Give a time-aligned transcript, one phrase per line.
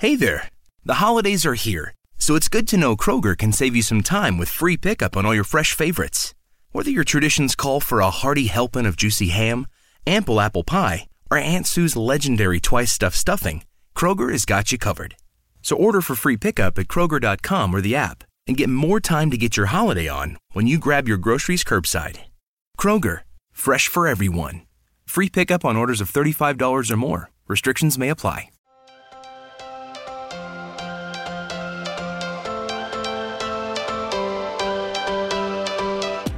[0.00, 0.48] Hey there!
[0.84, 4.38] The holidays are here, so it's good to know Kroger can save you some time
[4.38, 6.36] with free pickup on all your fresh favorites.
[6.70, 9.66] Whether your traditions call for a hearty helping of juicy ham,
[10.06, 13.64] ample apple pie, or Aunt Sue's legendary twice stuffed stuffing,
[13.96, 15.16] Kroger has got you covered.
[15.62, 19.36] So order for free pickup at Kroger.com or the app and get more time to
[19.36, 22.20] get your holiday on when you grab your groceries curbside.
[22.78, 24.62] Kroger, fresh for everyone.
[25.06, 27.30] Free pickup on orders of $35 or more.
[27.48, 28.50] Restrictions may apply.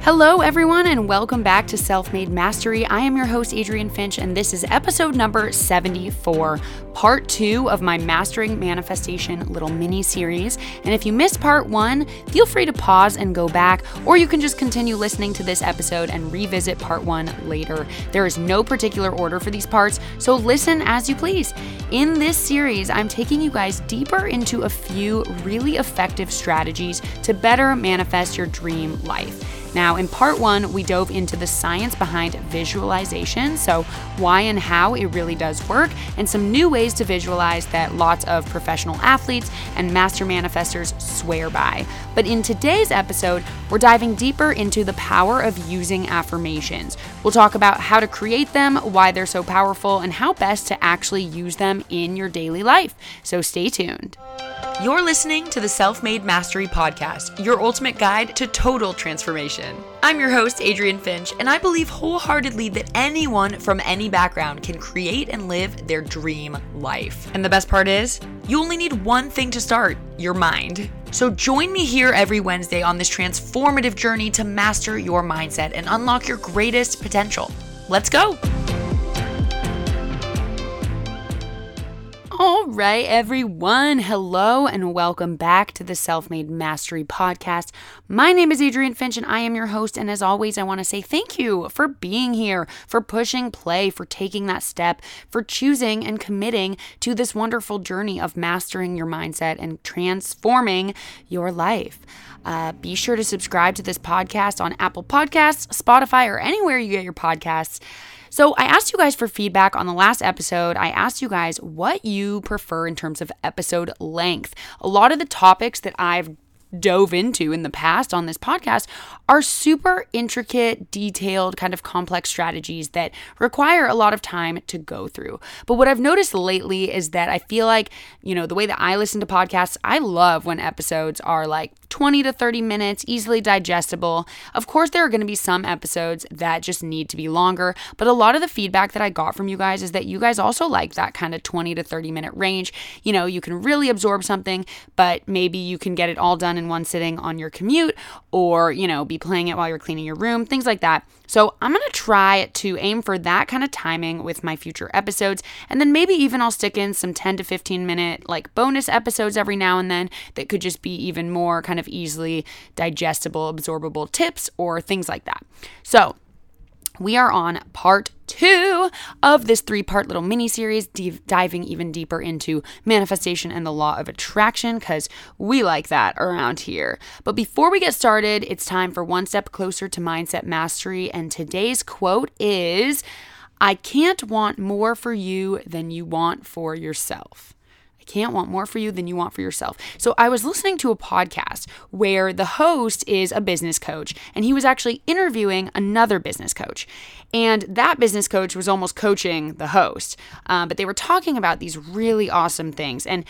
[0.03, 2.87] Hello, everyone, and welcome back to Self Made Mastery.
[2.87, 6.59] I am your host, Adrienne Finch, and this is episode number 74,
[6.95, 10.57] part two of my Mastering Manifestation little mini series.
[10.83, 14.25] And if you missed part one, feel free to pause and go back, or you
[14.25, 17.85] can just continue listening to this episode and revisit part one later.
[18.11, 21.53] There is no particular order for these parts, so listen as you please.
[21.91, 27.35] In this series, I'm taking you guys deeper into a few really effective strategies to
[27.35, 29.60] better manifest your dream life.
[29.73, 33.83] Now, in part one, we dove into the science behind visualization, so
[34.17, 38.25] why and how it really does work, and some new ways to visualize that lots
[38.25, 41.85] of professional athletes and master manifestors swear by.
[42.15, 46.97] But in today's episode, we're diving deeper into the power of using affirmations.
[47.23, 50.83] We'll talk about how to create them, why they're so powerful, and how best to
[50.83, 52.93] actually use them in your daily life.
[53.23, 54.17] So stay tuned.
[54.81, 59.75] You're listening to the Self Made Mastery Podcast, your ultimate guide to total transformation.
[60.01, 64.79] I'm your host, Adrienne Finch, and I believe wholeheartedly that anyone from any background can
[64.79, 67.29] create and live their dream life.
[67.33, 70.89] And the best part is, you only need one thing to start your mind.
[71.11, 75.85] So join me here every Wednesday on this transformative journey to master your mindset and
[75.89, 77.51] unlock your greatest potential.
[77.87, 78.37] Let's go!
[82.39, 83.99] All right, everyone.
[83.99, 87.71] Hello and welcome back to the Self Made Mastery Podcast.
[88.07, 89.97] My name is Adrienne Finch and I am your host.
[89.97, 93.89] And as always, I want to say thank you for being here, for pushing play,
[93.89, 99.07] for taking that step, for choosing and committing to this wonderful journey of mastering your
[99.07, 100.93] mindset and transforming
[101.27, 101.99] your life.
[102.45, 106.91] Uh, be sure to subscribe to this podcast on Apple Podcasts, Spotify, or anywhere you
[106.91, 107.81] get your podcasts.
[108.31, 110.77] So, I asked you guys for feedback on the last episode.
[110.77, 114.55] I asked you guys what you prefer in terms of episode length.
[114.79, 116.37] A lot of the topics that I've
[116.79, 118.87] dove into in the past on this podcast
[119.27, 124.77] are super intricate, detailed, kind of complex strategies that require a lot of time to
[124.77, 125.39] go through.
[125.65, 127.89] But what I've noticed lately is that I feel like,
[128.21, 131.73] you know, the way that I listen to podcasts, I love when episodes are like
[131.89, 134.27] 20 to 30 minutes, easily digestible.
[134.53, 137.75] Of course, there are going to be some episodes that just need to be longer,
[137.97, 140.19] but a lot of the feedback that I got from you guys is that you
[140.19, 142.73] guys also like that kind of 20 to 30 minute range.
[143.03, 144.65] You know, you can really absorb something,
[144.95, 147.95] but maybe you can get it all done in one sitting on your commute
[148.31, 151.07] or, you know, be playing it while you're cleaning your room, things like that.
[151.27, 154.89] So I'm going to try to aim for that kind of timing with my future
[154.93, 155.41] episodes.
[155.69, 159.37] And then maybe even I'll stick in some 10 to 15 minute like bonus episodes
[159.37, 162.45] every now and then that could just be even more kind of easily
[162.75, 165.43] digestible, absorbable tips or things like that.
[165.83, 166.15] So
[167.01, 168.89] we are on part two
[169.21, 173.97] of this three part little mini series, diving even deeper into manifestation and the law
[173.97, 176.99] of attraction, because we like that around here.
[177.23, 181.11] But before we get started, it's time for one step closer to mindset mastery.
[181.11, 183.03] And today's quote is
[183.59, 187.53] I can't want more for you than you want for yourself.
[188.01, 189.77] I can't want more for you than you want for yourself.
[189.97, 194.43] So I was listening to a podcast where the host is a business coach and
[194.43, 196.87] he was actually interviewing another business coach.
[197.33, 200.17] And that business coach was almost coaching the host.
[200.47, 203.05] Um, but they were talking about these really awesome things.
[203.05, 203.23] And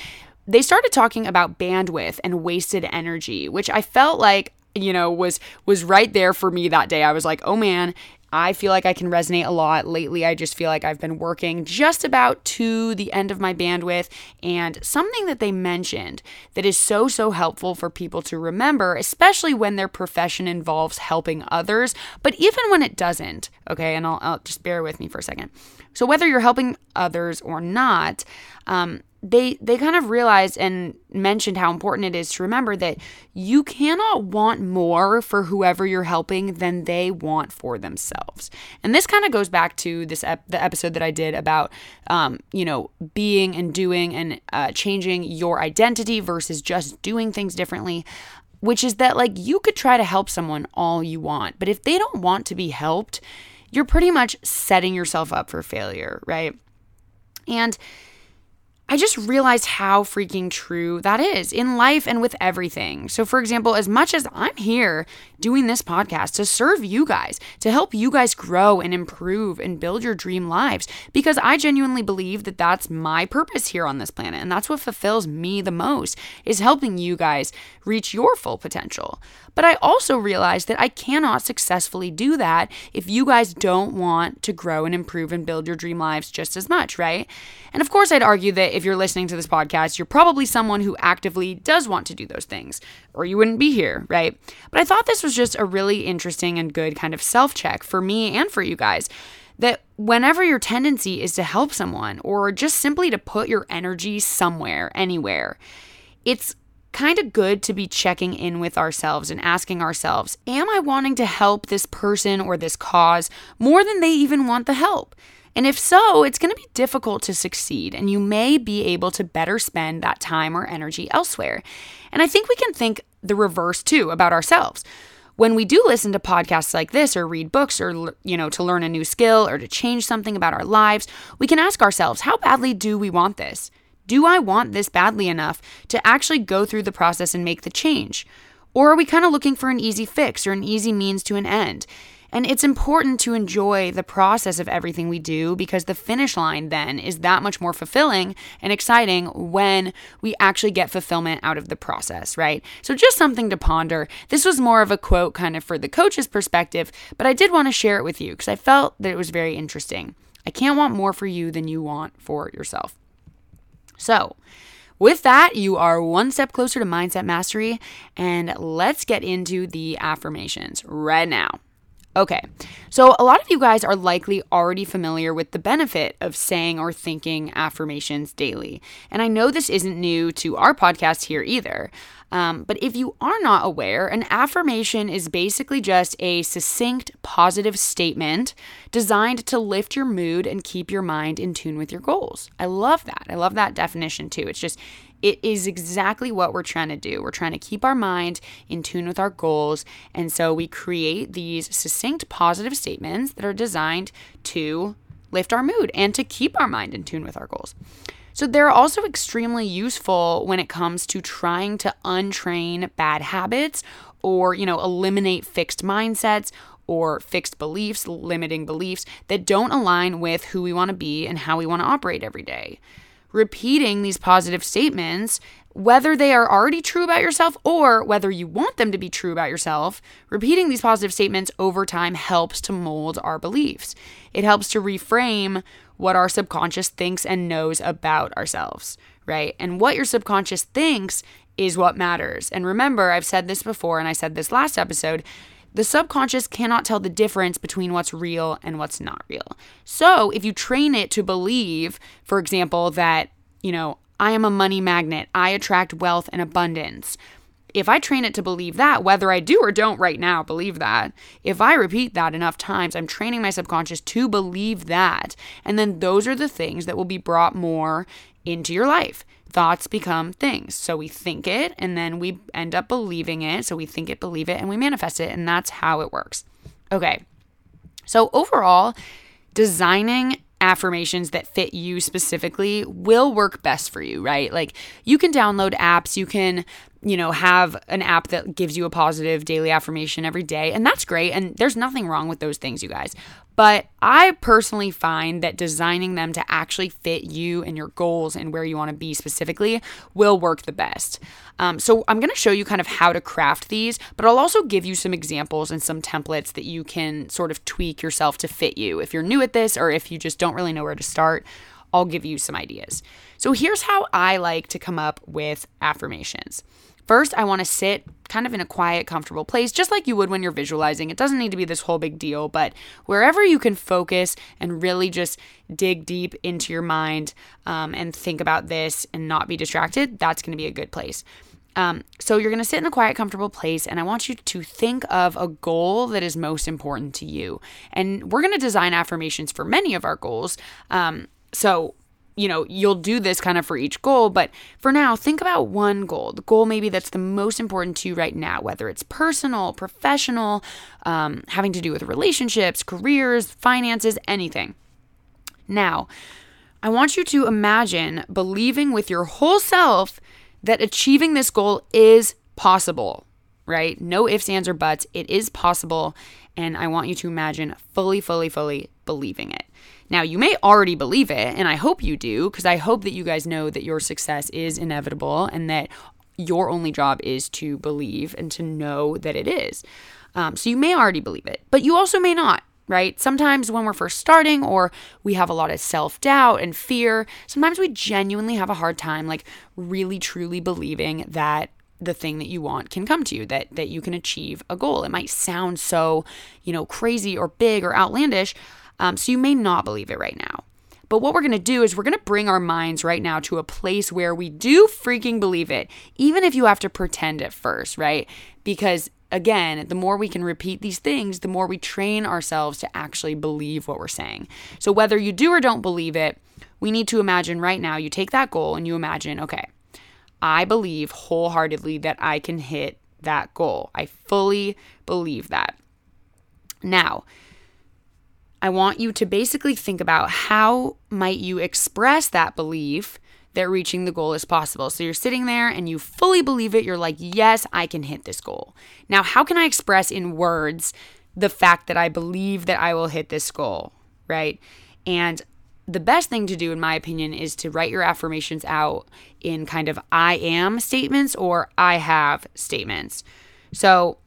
[0.48, 5.40] they started talking about bandwidth and wasted energy, which I felt like you know was
[5.66, 7.04] was right there for me that day.
[7.04, 7.94] I was like, "Oh man,
[8.32, 9.88] I feel like I can resonate a lot.
[9.88, 13.54] Lately, I just feel like I've been working just about to the end of my
[13.54, 14.10] bandwidth.
[14.42, 16.22] And something that they mentioned
[16.54, 21.44] that is so, so helpful for people to remember, especially when their profession involves helping
[21.50, 25.20] others, but even when it doesn't, okay, and I'll, I'll just bear with me for
[25.20, 25.52] a second.
[25.94, 28.24] So, whether you're helping others or not,
[28.68, 32.98] um, they they kind of realized and mentioned how important it is to remember that
[33.34, 38.50] you cannot want more for whoever you're helping than they want for themselves.
[38.82, 41.72] And this kind of goes back to this ep- the episode that I did about
[42.08, 47.54] um, you know being and doing and uh, changing your identity versus just doing things
[47.54, 48.06] differently.
[48.60, 51.84] Which is that like you could try to help someone all you want, but if
[51.84, 53.20] they don't want to be helped,
[53.72, 56.56] you're pretty much setting yourself up for failure, right?
[57.48, 57.76] And
[58.92, 63.08] I just realized how freaking true that is in life and with everything.
[63.08, 65.06] So, for example, as much as I'm here
[65.42, 69.80] doing this podcast to serve you guys, to help you guys grow and improve and
[69.80, 74.12] build your dream lives, because I genuinely believe that that's my purpose here on this
[74.12, 74.42] planet.
[74.42, 77.52] And that's what fulfills me the most is helping you guys
[77.84, 79.22] reach your full potential.
[79.54, 84.42] But I also realize that I cannot successfully do that if you guys don't want
[84.44, 87.28] to grow and improve and build your dream lives just as much, right?
[87.74, 90.82] And of course, I'd argue that if you're listening to this podcast, you're probably someone
[90.82, 92.80] who actively does want to do those things,
[93.14, 94.40] or you wouldn't be here, right?
[94.70, 97.84] But I thought this was just a really interesting and good kind of self check
[97.84, 99.10] for me and for you guys
[99.60, 104.20] that whenever your tendency is to help someone or just simply to put your energy
[104.20, 105.58] somewhere, anywhere,
[106.26, 106.56] it's
[106.92, 111.16] kind of good to be checking in with ourselves and asking ourselves, Am I wanting
[111.16, 113.30] to help this person or this cause
[113.60, 115.16] more than they even want the help?
[115.56, 119.12] And if so, it's going to be difficult to succeed, and you may be able
[119.12, 121.62] to better spend that time or energy elsewhere.
[122.12, 124.84] And I think we can think the reverse too about ourselves.
[125.42, 128.62] When we do listen to podcasts like this or read books or you know to
[128.62, 131.08] learn a new skill or to change something about our lives,
[131.40, 133.72] we can ask ourselves, how badly do we want this?
[134.06, 137.72] Do I want this badly enough to actually go through the process and make the
[137.72, 138.28] change?
[138.76, 141.38] Or are we kind of looking for an easy fix or an easy means to
[141.38, 141.88] an end?
[142.32, 146.70] And it's important to enjoy the process of everything we do because the finish line
[146.70, 151.68] then is that much more fulfilling and exciting when we actually get fulfillment out of
[151.68, 152.64] the process, right?
[152.82, 154.08] So, just something to ponder.
[154.30, 157.52] This was more of a quote kind of for the coach's perspective, but I did
[157.52, 160.16] want to share it with you because I felt that it was very interesting.
[160.46, 162.96] I can't want more for you than you want for yourself.
[163.98, 164.36] So,
[164.98, 167.80] with that, you are one step closer to mindset mastery,
[168.16, 171.60] and let's get into the affirmations right now.
[172.14, 172.42] Okay,
[172.90, 176.78] so a lot of you guys are likely already familiar with the benefit of saying
[176.78, 178.82] or thinking affirmations daily.
[179.10, 181.90] And I know this isn't new to our podcast here either.
[182.32, 187.78] Um, but if you are not aware, an affirmation is basically just a succinct, positive
[187.78, 188.56] statement
[188.92, 192.50] designed to lift your mood and keep your mind in tune with your goals.
[192.58, 193.26] I love that.
[193.30, 194.48] I love that definition too.
[194.48, 194.80] It's just
[195.22, 197.22] it is exactly what we're trying to do.
[197.22, 198.40] We're trying to keep our mind
[198.70, 199.86] in tune with our goals.
[200.14, 204.12] And so we create these succinct positive statements that are designed
[204.46, 204.96] to
[205.32, 207.76] lift our mood and to keep our mind in tune with our goals.
[208.34, 213.84] So they're also extremely useful when it comes to trying to untrain bad habits
[214.22, 216.52] or, you know, eliminate fixed mindsets
[216.88, 221.40] or fixed beliefs, limiting beliefs that don't align with who we want to be and
[221.40, 222.80] how we want to operate every day
[223.32, 225.40] repeating these positive statements,
[225.74, 229.32] whether they are already true about yourself or whether you want them to be true
[229.32, 233.96] about yourself, repeating these positive statements over time helps to mold our beliefs.
[234.34, 235.64] It helps to reframe
[235.98, 239.56] what our subconscious thinks and knows about ourselves, right?
[239.60, 241.24] And what your subconscious thinks
[241.58, 242.50] is what matters.
[242.50, 245.24] And remember, I've said this before and I said this last episode
[245.74, 249.58] the subconscious cannot tell the difference between what's real and what's not real.
[249.86, 253.30] So, if you train it to believe, for example, that,
[253.62, 257.18] you know, I am a money magnet, I attract wealth and abundance.
[257.74, 260.78] If I train it to believe that, whether I do or don't right now believe
[260.80, 261.14] that,
[261.44, 265.38] if I repeat that enough times, I'm training my subconscious to believe that.
[265.64, 268.06] And then those are the things that will be brought more
[268.44, 270.76] into your life thoughts become things.
[270.76, 273.66] So we think it and then we end up believing it.
[273.66, 275.32] So we think it, believe it, and we manifest it.
[275.32, 276.46] And that's how it works.
[276.92, 277.24] Okay.
[278.06, 278.96] So overall,
[279.54, 284.54] designing affirmations that fit you specifically will work best for you, right?
[284.54, 284.74] Like
[285.04, 286.66] you can download apps, you can,
[287.04, 290.86] you know, have an app that gives you a positive daily affirmation every day, and
[290.86, 291.32] that's great.
[291.32, 293.16] And there's nothing wrong with those things, you guys.
[293.56, 298.54] But I personally find that designing them to actually fit you and your goals and
[298.54, 299.82] where you want to be specifically
[300.14, 301.20] will work the best.
[301.60, 304.40] Um, so I'm going to show you kind of how to craft these, but I'll
[304.40, 308.38] also give you some examples and some templates that you can sort of tweak yourself
[308.40, 309.00] to fit you.
[309.00, 311.46] If you're new at this or if you just don't really know where to start,
[311.94, 313.04] I'll give you some ideas.
[313.38, 316.64] So here's how I like to come up with affirmations.
[317.08, 320.16] First, I want to sit kind of in a quiet, comfortable place, just like you
[320.16, 321.10] would when you're visualizing.
[321.10, 322.74] It doesn't need to be this whole big deal, but
[323.06, 325.38] wherever you can focus and really just
[325.74, 327.34] dig deep into your mind
[327.66, 330.92] um, and think about this and not be distracted, that's going to be a good
[330.92, 331.26] place.
[331.76, 334.36] Um, so you're going to sit in a quiet, comfortable place, and I want you
[334.36, 337.62] to think of a goal that is most important to you.
[337.94, 340.58] And we're going to design affirmations for many of our goals.
[340.90, 341.96] Um, so
[342.36, 345.68] you know, you'll do this kind of for each goal, but for now, think about
[345.68, 349.04] one goal, the goal maybe that's the most important to you right now, whether it's
[349.04, 350.64] personal, professional,
[351.06, 354.76] um, having to do with relationships, careers, finances, anything.
[355.68, 356.08] Now,
[356.84, 360.20] I want you to imagine believing with your whole self
[360.64, 363.26] that achieving this goal is possible,
[363.66, 364.00] right?
[364.00, 365.06] No ifs, ands, or buts.
[365.14, 366.16] It is possible.
[366.58, 369.64] And I want you to imagine fully, fully, fully believing it.
[370.12, 373.14] Now, you may already believe it, and I hope you do, because I hope that
[373.14, 375.88] you guys know that your success is inevitable and that
[376.38, 379.84] your only job is to believe and to know that it is.
[380.36, 383.22] Um, so you may already believe it, but you also may not right?
[383.22, 384.92] Sometimes when we're first starting or
[385.24, 388.98] we have a lot of self doubt and fear, sometimes we genuinely have a hard
[388.98, 389.46] time, like
[389.78, 391.70] really truly believing that
[392.02, 394.76] the thing that you want can come to you that that you can achieve a
[394.76, 396.26] goal it might sound so
[396.64, 398.56] you know crazy or big or outlandish
[399.02, 400.64] um, so you may not believe it right now
[401.10, 403.38] but what we're going to do is we're going to bring our minds right now
[403.42, 407.42] to a place where we do freaking believe it even if you have to pretend
[407.42, 408.30] at first right
[408.64, 412.98] because again, the more we can repeat these things, the more we train ourselves to
[412.98, 414.48] actually believe what we're saying.
[414.80, 416.38] So whether you do or don't believe it,
[416.80, 419.70] we need to imagine right now you take that goal and you imagine, okay,
[420.42, 423.92] I believe wholeheartedly that I can hit that goal.
[423.96, 425.78] I fully believe that.
[426.84, 427.24] Now,
[428.62, 433.20] I want you to basically think about how might you express that belief
[433.54, 434.90] that reaching the goal is possible.
[434.90, 436.86] So you're sitting there and you fully believe it.
[436.86, 438.76] You're like, yes, I can hit this goal.
[439.10, 440.94] Now, how can I express in words
[441.36, 443.94] the fact that I believe that I will hit this goal,
[444.28, 444.60] right?
[445.06, 445.42] And
[445.88, 449.08] the best thing to do, in my opinion, is to write your affirmations out
[449.42, 453.24] in kind of I am statements or I have statements.
[453.74, 454.20] So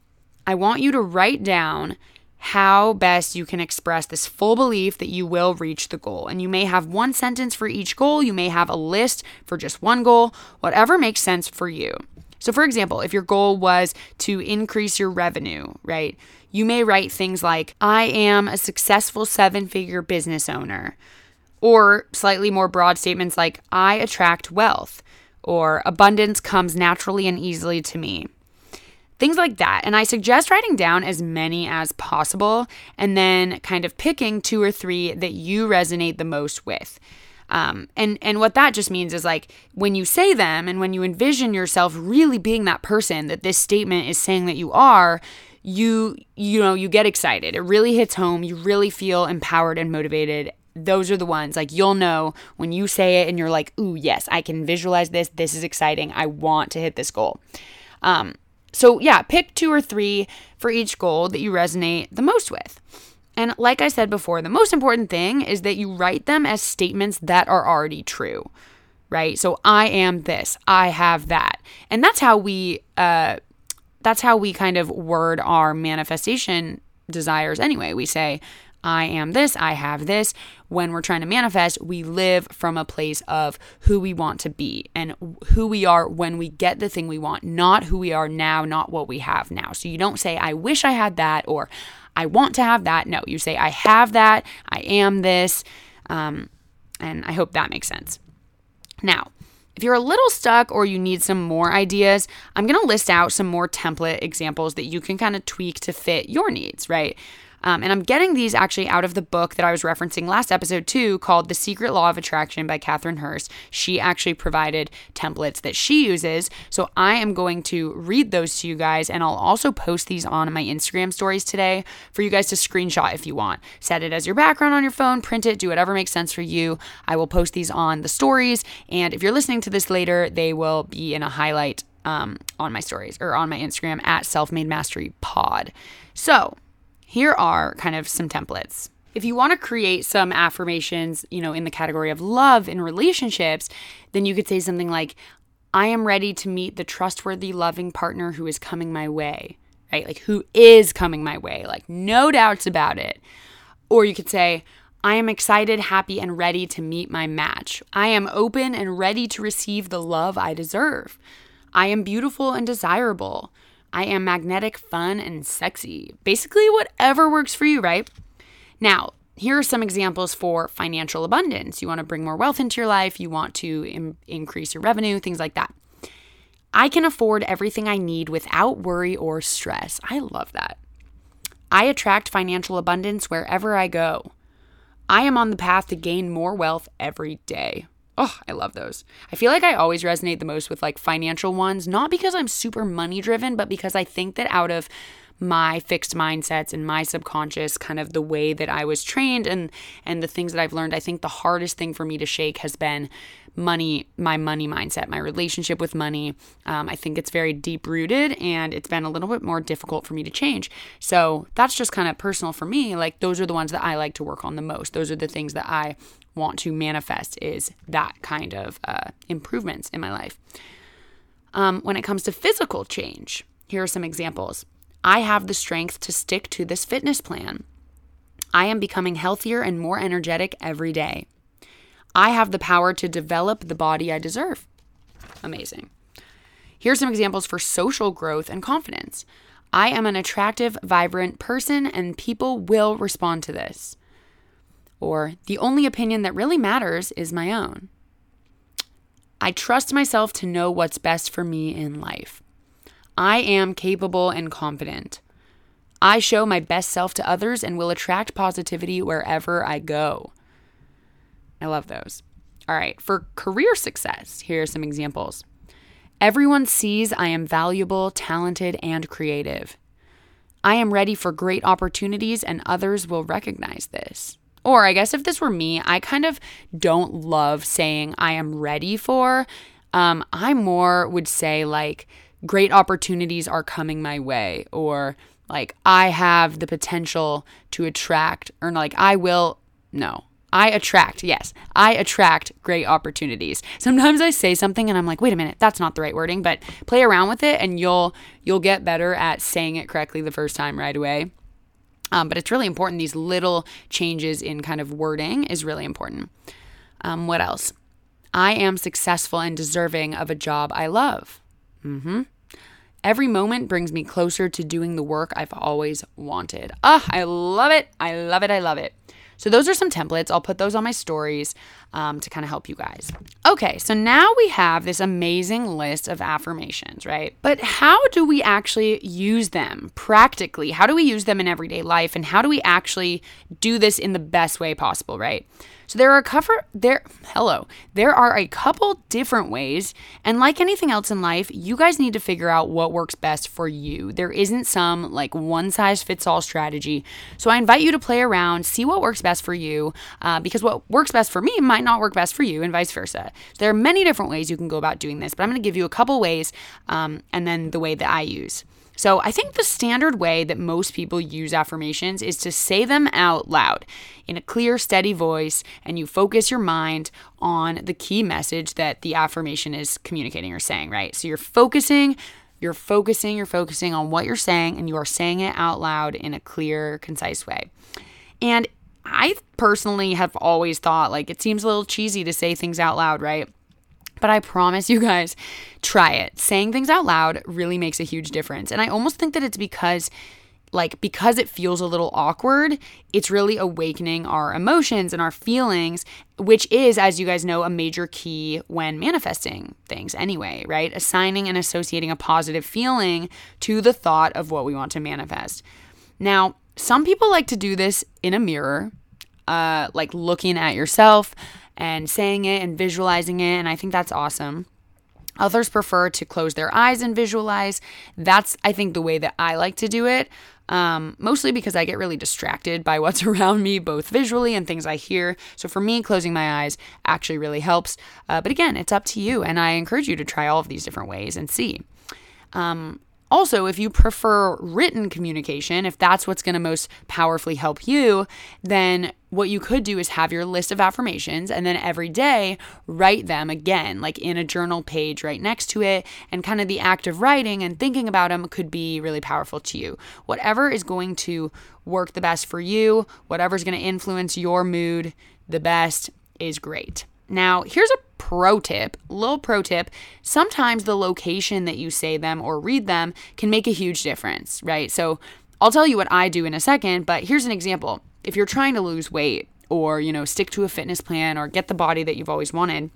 [0.45, 1.97] I want you to write down
[2.45, 6.27] how best you can express this full belief that you will reach the goal.
[6.27, 9.57] And you may have one sentence for each goal, you may have a list for
[9.57, 11.97] just one goal, whatever makes sense for you.
[12.37, 16.15] So, for example, if your goal was to increase your revenue, right,
[16.51, 20.97] you may write things like, I am a successful seven figure business owner.
[21.61, 25.01] Or slightly more broad statements like, I attract wealth,
[25.41, 28.27] or abundance comes naturally and easily to me.
[29.17, 29.81] Things like that.
[29.83, 32.67] And I suggest writing down as many as possible
[32.97, 36.99] and then kind of picking two or three that you resonate the most with.
[37.49, 40.93] Um, and and what that just means is like when you say them and when
[40.93, 45.21] you envision yourself really being that person that this statement is saying that you are,
[45.61, 47.55] you you know you get excited.
[47.55, 48.43] It really hits home.
[48.43, 50.51] You really feel empowered and motivated.
[50.75, 53.95] Those are the ones like you'll know when you say it and you're like, ooh
[53.95, 55.29] yes, I can visualize this.
[55.29, 56.11] This is exciting.
[56.13, 57.39] I want to hit this goal.
[58.01, 58.35] Um,
[58.75, 60.27] so, yeah, pick two or three
[60.57, 62.81] for each goal that you resonate the most with.
[63.37, 66.61] And like I said before, the most important thing is that you write them as
[66.61, 68.49] statements that are already true,
[69.09, 69.39] right?
[69.39, 71.61] So, I am this, I have that.
[71.89, 73.37] And that's how we, uh,
[74.01, 77.93] that's how we kind of word our manifestation desires anyway.
[77.93, 78.41] We say,
[78.85, 80.35] I am this, I have this.
[80.67, 84.49] When we're trying to manifest, we live from a place of who we want to
[84.49, 85.15] be and
[85.47, 88.63] who we are when we get the thing we want, not who we are now,
[88.63, 89.71] not what we have now.
[89.71, 91.67] So you don't say, I wish I had that or
[92.15, 93.07] I want to have that.
[93.07, 95.63] No, you say, I have that, I am this.
[96.07, 96.49] Um,
[96.99, 98.19] and I hope that makes sense.
[99.01, 99.31] Now,
[99.75, 103.09] if you're a little stuck or you need some more ideas, I'm going to list
[103.09, 106.87] out some more template examples that you can kind of tweak to fit your needs,
[106.87, 107.17] right?
[107.65, 110.51] Um, and I'm getting these actually out of the book that I was referencing last
[110.51, 113.51] episode too, called The Secret Law of Attraction by Katherine Hurst.
[113.69, 116.49] She actually provided templates that she uses.
[116.69, 120.25] So I am going to read those to you guys, and I'll also post these
[120.25, 123.59] on my Instagram stories today for you guys to screenshot if you want.
[123.79, 126.41] Set it as your background on your phone, print it, do whatever makes sense for
[126.41, 126.77] you.
[127.07, 128.63] I will post these on the stories.
[128.89, 132.71] And if you're listening to this later, they will be in a highlight um, on
[132.71, 135.73] my stories or on my Instagram at Self Made Mastery Pod.
[136.13, 136.55] So,
[137.05, 138.89] here are kind of some templates.
[139.13, 142.81] If you want to create some affirmations, you know, in the category of love in
[142.81, 143.69] relationships,
[144.11, 145.15] then you could say something like,
[145.73, 149.57] I am ready to meet the trustworthy, loving partner who is coming my way,
[149.91, 150.05] right?
[150.05, 153.21] Like, who is coming my way, like, no doubts about it.
[153.89, 154.63] Or you could say,
[155.03, 157.83] I am excited, happy, and ready to meet my match.
[157.93, 161.19] I am open and ready to receive the love I deserve.
[161.73, 163.51] I am beautiful and desirable.
[163.95, 166.13] I am magnetic, fun, and sexy.
[166.25, 168.09] Basically, whatever works for you, right?
[168.81, 171.81] Now, here are some examples for financial abundance.
[171.81, 174.81] You want to bring more wealth into your life, you want to Im- increase your
[174.81, 175.73] revenue, things like that.
[176.73, 180.01] I can afford everything I need without worry or stress.
[180.03, 180.77] I love that.
[181.71, 184.33] I attract financial abundance wherever I go.
[185.07, 187.85] I am on the path to gain more wealth every day.
[188.17, 189.03] Oh, I love those.
[189.31, 192.47] I feel like I always resonate the most with like financial ones, not because I'm
[192.47, 194.87] super money driven, but because I think that out of
[195.39, 199.69] my fixed mindsets and my subconscious kind of the way that I was trained and
[200.05, 202.59] and the things that I've learned I think the hardest thing for me to shake
[202.59, 203.09] has been
[203.53, 206.35] money my money mindset my relationship with money.
[206.65, 210.07] Um, I think it's very deep rooted and it's been a little bit more difficult
[210.07, 210.71] for me to change.
[210.99, 213.95] So that's just kind of personal for me like those are the ones that I
[213.95, 214.93] like to work on the most.
[214.93, 215.97] Those are the things that I
[216.35, 220.37] want to manifest is that kind of uh, improvements in my life
[221.53, 224.65] um, when it comes to physical change here are some examples
[225.07, 227.63] I have the strength to stick to this fitness plan.
[228.51, 231.27] I am becoming healthier and more energetic every day.
[232.15, 234.65] I have the power to develop the body I deserve.
[235.43, 235.91] Amazing.
[236.79, 239.27] Here's some examples for social growth and confidence.
[239.71, 243.97] I am an attractive, vibrant person, and people will respond to this.
[244.99, 247.89] Or, the only opinion that really matters is my own.
[249.41, 252.41] I trust myself to know what's best for me in life.
[253.17, 255.21] I am capable and confident.
[256.01, 260.31] I show my best self to others and will attract positivity wherever I go.
[261.61, 262.23] I love those.
[262.67, 265.43] All right, for career success, here are some examples.
[266.19, 269.77] Everyone sees I am valuable, talented, and creative.
[270.63, 274.37] I am ready for great opportunities, and others will recognize this.
[274.65, 276.39] Or, I guess if this were me, I kind of
[276.77, 279.47] don't love saying I am ready for.
[279.93, 282.07] Um, I more would say, like,
[282.45, 285.15] great opportunities are coming my way or
[285.49, 289.59] like I have the potential to attract or like I will
[289.91, 290.25] no.
[290.53, 293.61] I attract, yes, I attract great opportunities.
[293.77, 296.41] Sometimes I say something and I'm like, wait a minute, that's not the right wording,
[296.41, 300.31] but play around with it and you'll you'll get better at saying it correctly the
[300.31, 301.31] first time right away.
[302.11, 302.99] Um, but it's really important.
[302.99, 306.29] These little changes in kind of wording is really important.
[307.01, 307.73] Um, what else?
[308.33, 311.41] I am successful and deserving of a job I love.
[311.83, 312.23] Mm-hmm.
[313.03, 316.71] Every moment brings me closer to doing the work I've always wanted.
[316.83, 317.87] Ah, I love it.
[317.99, 318.51] I love it.
[318.51, 318.93] I love it.
[319.37, 320.31] So, those are some templates.
[320.31, 321.53] I'll put those on my stories
[321.95, 323.11] um, to kind of help you guys.
[323.47, 327.35] Okay, so now we have this amazing list of affirmations, right?
[327.41, 330.71] But how do we actually use them practically?
[330.71, 332.15] How do we use them in everyday life?
[332.15, 333.23] And how do we actually
[333.61, 335.47] do this in the best way possible, right?
[335.87, 337.67] So there are a cover there hello.
[337.93, 342.13] There are a couple different ways and like anything else in life, you guys need
[342.13, 344.11] to figure out what works best for you.
[344.11, 347.03] There isn't some like one size fits all strategy.
[347.37, 350.63] So I invite you to play around, see what works best for you uh, because
[350.63, 353.31] what works best for me might not work best for you and vice versa.
[353.59, 355.65] There are many different ways you can go about doing this, but I'm going to
[355.65, 356.51] give you a couple ways
[356.89, 358.65] um, and then the way that I use.
[358.97, 363.09] So, I think the standard way that most people use affirmations is to say them
[363.11, 363.85] out loud
[364.25, 369.01] in a clear, steady voice, and you focus your mind on the key message that
[369.01, 371.13] the affirmation is communicating or saying, right?
[371.13, 372.15] So, you're focusing,
[372.61, 376.15] you're focusing, you're focusing on what you're saying, and you are saying it out loud
[376.15, 377.69] in a clear, concise way.
[378.41, 378.65] And
[379.05, 382.97] I personally have always thought like it seems a little cheesy to say things out
[382.97, 383.47] loud, right?
[384.21, 385.35] But I promise you guys,
[385.81, 386.39] try it.
[386.39, 388.71] Saying things out loud really makes a huge difference.
[388.71, 390.09] And I almost think that it's because
[390.71, 392.77] like because it feels a little awkward,
[393.13, 396.05] it's really awakening our emotions and our feelings,
[396.37, 400.91] which is as you guys know a major key when manifesting things anyway, right?
[400.93, 403.29] Assigning and associating a positive feeling
[403.61, 405.63] to the thought of what we want to manifest.
[406.19, 408.91] Now, some people like to do this in a mirror,
[409.47, 411.35] uh, like looking at yourself
[411.77, 413.57] and saying it and visualizing it.
[413.57, 414.65] And I think that's awesome.
[415.37, 417.81] Others prefer to close their eyes and visualize.
[418.17, 420.29] That's, I think, the way that I like to do it.
[420.67, 424.85] Um, mostly because I get really distracted by what's around me, both visually and things
[424.85, 425.35] I hear.
[425.55, 427.97] So for me, closing my eyes actually really helps.
[428.29, 429.43] Uh, but again, it's up to you.
[429.43, 431.81] And I encourage you to try all of these different ways and see.
[432.53, 437.87] Um, also, if you prefer written communication, if that's what's going to most powerfully help
[437.87, 438.27] you,
[438.61, 442.57] then what you could do is have your list of affirmations and then every day
[442.85, 446.05] write them again, like in a journal page right next to it.
[446.31, 449.59] And kind of the act of writing and thinking about them could be really powerful
[449.59, 449.97] to you.
[450.27, 451.51] Whatever is going to
[451.83, 455.13] work the best for you, whatever's going to influence your mood
[455.47, 456.09] the best
[456.39, 457.05] is great.
[457.27, 459.89] Now, here's a pro tip, little pro tip.
[460.21, 464.61] Sometimes the location that you say them or read them can make a huge difference,
[464.63, 464.91] right?
[464.91, 465.19] So,
[465.61, 468.01] I'll tell you what I do in a second, but here's an example.
[468.23, 471.47] If you're trying to lose weight or, you know, stick to a fitness plan or
[471.47, 472.89] get the body that you've always wanted,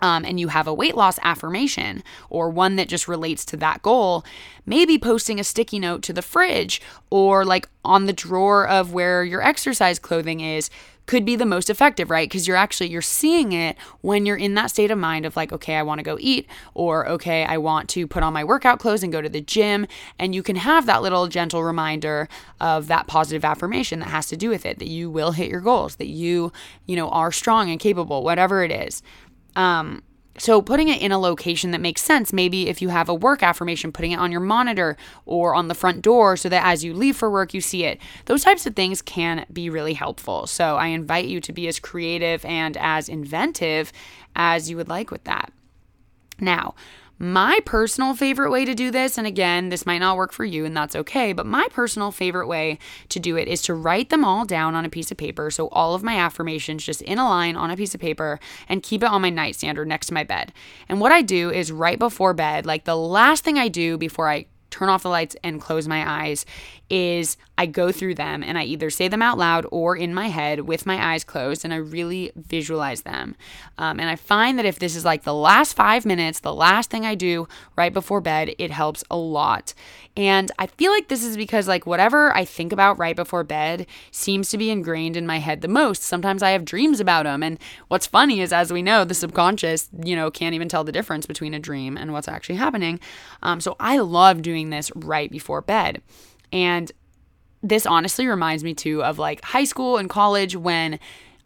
[0.00, 3.82] um, and you have a weight loss affirmation or one that just relates to that
[3.82, 4.24] goal,
[4.64, 6.80] maybe posting a sticky note to the fridge
[7.10, 10.70] or like on the drawer of where your exercise clothing is
[11.06, 12.28] could be the most effective, right?
[12.28, 15.52] Because you're actually you're seeing it when you're in that state of mind of like,
[15.52, 18.80] okay, I want to go eat or okay, I want to put on my workout
[18.80, 19.86] clothes and go to the gym,
[20.18, 22.28] and you can have that little gentle reminder
[22.60, 25.60] of that positive affirmation that has to do with it that you will hit your
[25.60, 26.52] goals, that you,
[26.86, 29.02] you know, are strong and capable, whatever it is.
[29.56, 30.02] Um,
[30.38, 33.42] so, putting it in a location that makes sense, maybe if you have a work
[33.42, 36.92] affirmation, putting it on your monitor or on the front door so that as you
[36.92, 37.98] leave for work, you see it.
[38.26, 40.46] Those types of things can be really helpful.
[40.46, 43.92] So, I invite you to be as creative and as inventive
[44.34, 45.52] as you would like with that.
[46.38, 46.74] Now,
[47.18, 50.66] my personal favorite way to do this, and again, this might not work for you,
[50.66, 54.24] and that's okay, but my personal favorite way to do it is to write them
[54.24, 55.50] all down on a piece of paper.
[55.50, 58.82] So, all of my affirmations just in a line on a piece of paper and
[58.82, 60.52] keep it on my nightstand or next to my bed.
[60.88, 64.28] And what I do is right before bed, like the last thing I do before
[64.28, 66.44] I turn off the lights and close my eyes
[66.88, 70.28] is I go through them and I either say them out loud or in my
[70.28, 73.34] head with my eyes closed and I really visualize them.
[73.78, 76.90] Um, and I find that if this is like the last five minutes, the last
[76.90, 79.74] thing I do right before bed, it helps a lot.
[80.16, 83.86] And I feel like this is because, like, whatever I think about right before bed
[84.10, 86.02] seems to be ingrained in my head the most.
[86.02, 87.42] Sometimes I have dreams about them.
[87.42, 90.92] And what's funny is, as we know, the subconscious, you know, can't even tell the
[90.92, 92.98] difference between a dream and what's actually happening.
[93.42, 96.02] Um, so I love doing this right before bed.
[96.52, 96.90] And
[97.62, 100.98] this honestly reminds me too of like high school and college when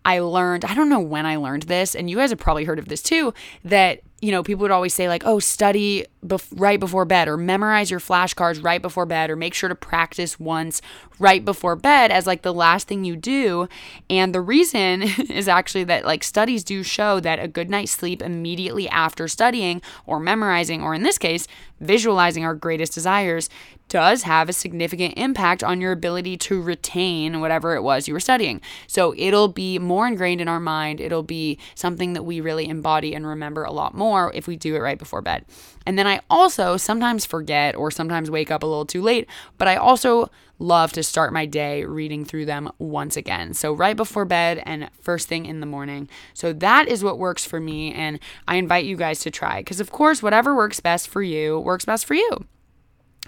[0.05, 2.79] I learned, I don't know when I learned this, and you guys have probably heard
[2.79, 6.79] of this too, that you know, people would always say, like, oh, study bef- right
[6.79, 10.83] before bed, or memorize your flashcards right before bed, or make sure to practice once
[11.19, 13.69] right before bed as like the last thing you do.
[14.11, 18.21] And the reason is actually that, like, studies do show that a good night's sleep
[18.21, 21.47] immediately after studying or memorizing, or in this case,
[21.81, 23.49] visualizing our greatest desires,
[23.91, 28.21] does have a significant impact on your ability to retain whatever it was you were
[28.21, 28.63] studying.
[28.87, 31.01] So it'll be more ingrained in our mind.
[31.01, 34.77] It'll be something that we really embody and remember a lot more if we do
[34.77, 35.45] it right before bed.
[35.85, 39.67] And then I also sometimes forget or sometimes wake up a little too late, but
[39.67, 43.55] I also love to start my day reading through them once again.
[43.55, 46.09] So, right before bed and first thing in the morning.
[46.35, 47.93] So, that is what works for me.
[47.95, 51.59] And I invite you guys to try because, of course, whatever works best for you
[51.59, 52.47] works best for you.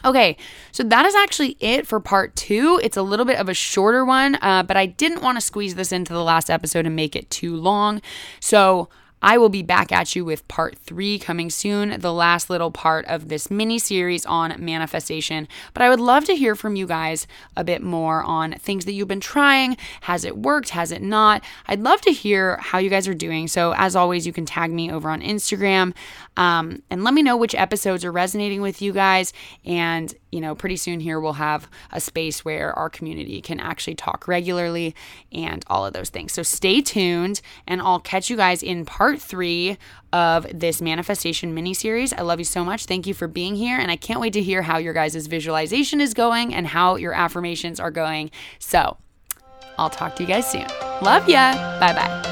[0.05, 0.37] Okay,
[0.73, 2.81] so that is actually it for part two.
[2.83, 5.75] It's a little bit of a shorter one, uh, but I didn't want to squeeze
[5.75, 8.03] this into the last episode and make it too long.
[8.41, 8.89] So
[9.23, 13.07] I will be back at you with part three coming soon, the last little part
[13.07, 15.49] of this mini series on manifestation.
[15.73, 18.93] But I would love to hear from you guys a bit more on things that
[18.93, 19.77] you've been trying.
[20.03, 20.71] Has it worked?
[20.71, 21.43] Has it not?
[21.67, 23.49] I'd love to hear how you guys are doing.
[23.49, 25.95] So, as always, you can tag me over on Instagram
[26.37, 29.33] um, and let me know which episodes are resonating with you guys.
[29.65, 33.95] And you know, pretty soon here we'll have a space where our community can actually
[33.95, 34.97] talk regularly
[35.31, 36.33] and all of those things.
[36.33, 39.77] So stay tuned, and I'll catch you guys in part three
[40.13, 42.13] of this manifestation mini series.
[42.13, 42.87] I love you so much.
[42.87, 46.01] Thank you for being here, and I can't wait to hear how your guys' visualization
[46.01, 48.31] is going and how your affirmations are going.
[48.59, 48.97] So
[49.79, 50.67] I'll talk to you guys soon.
[51.03, 51.53] Love ya.
[51.79, 52.32] Bye bye.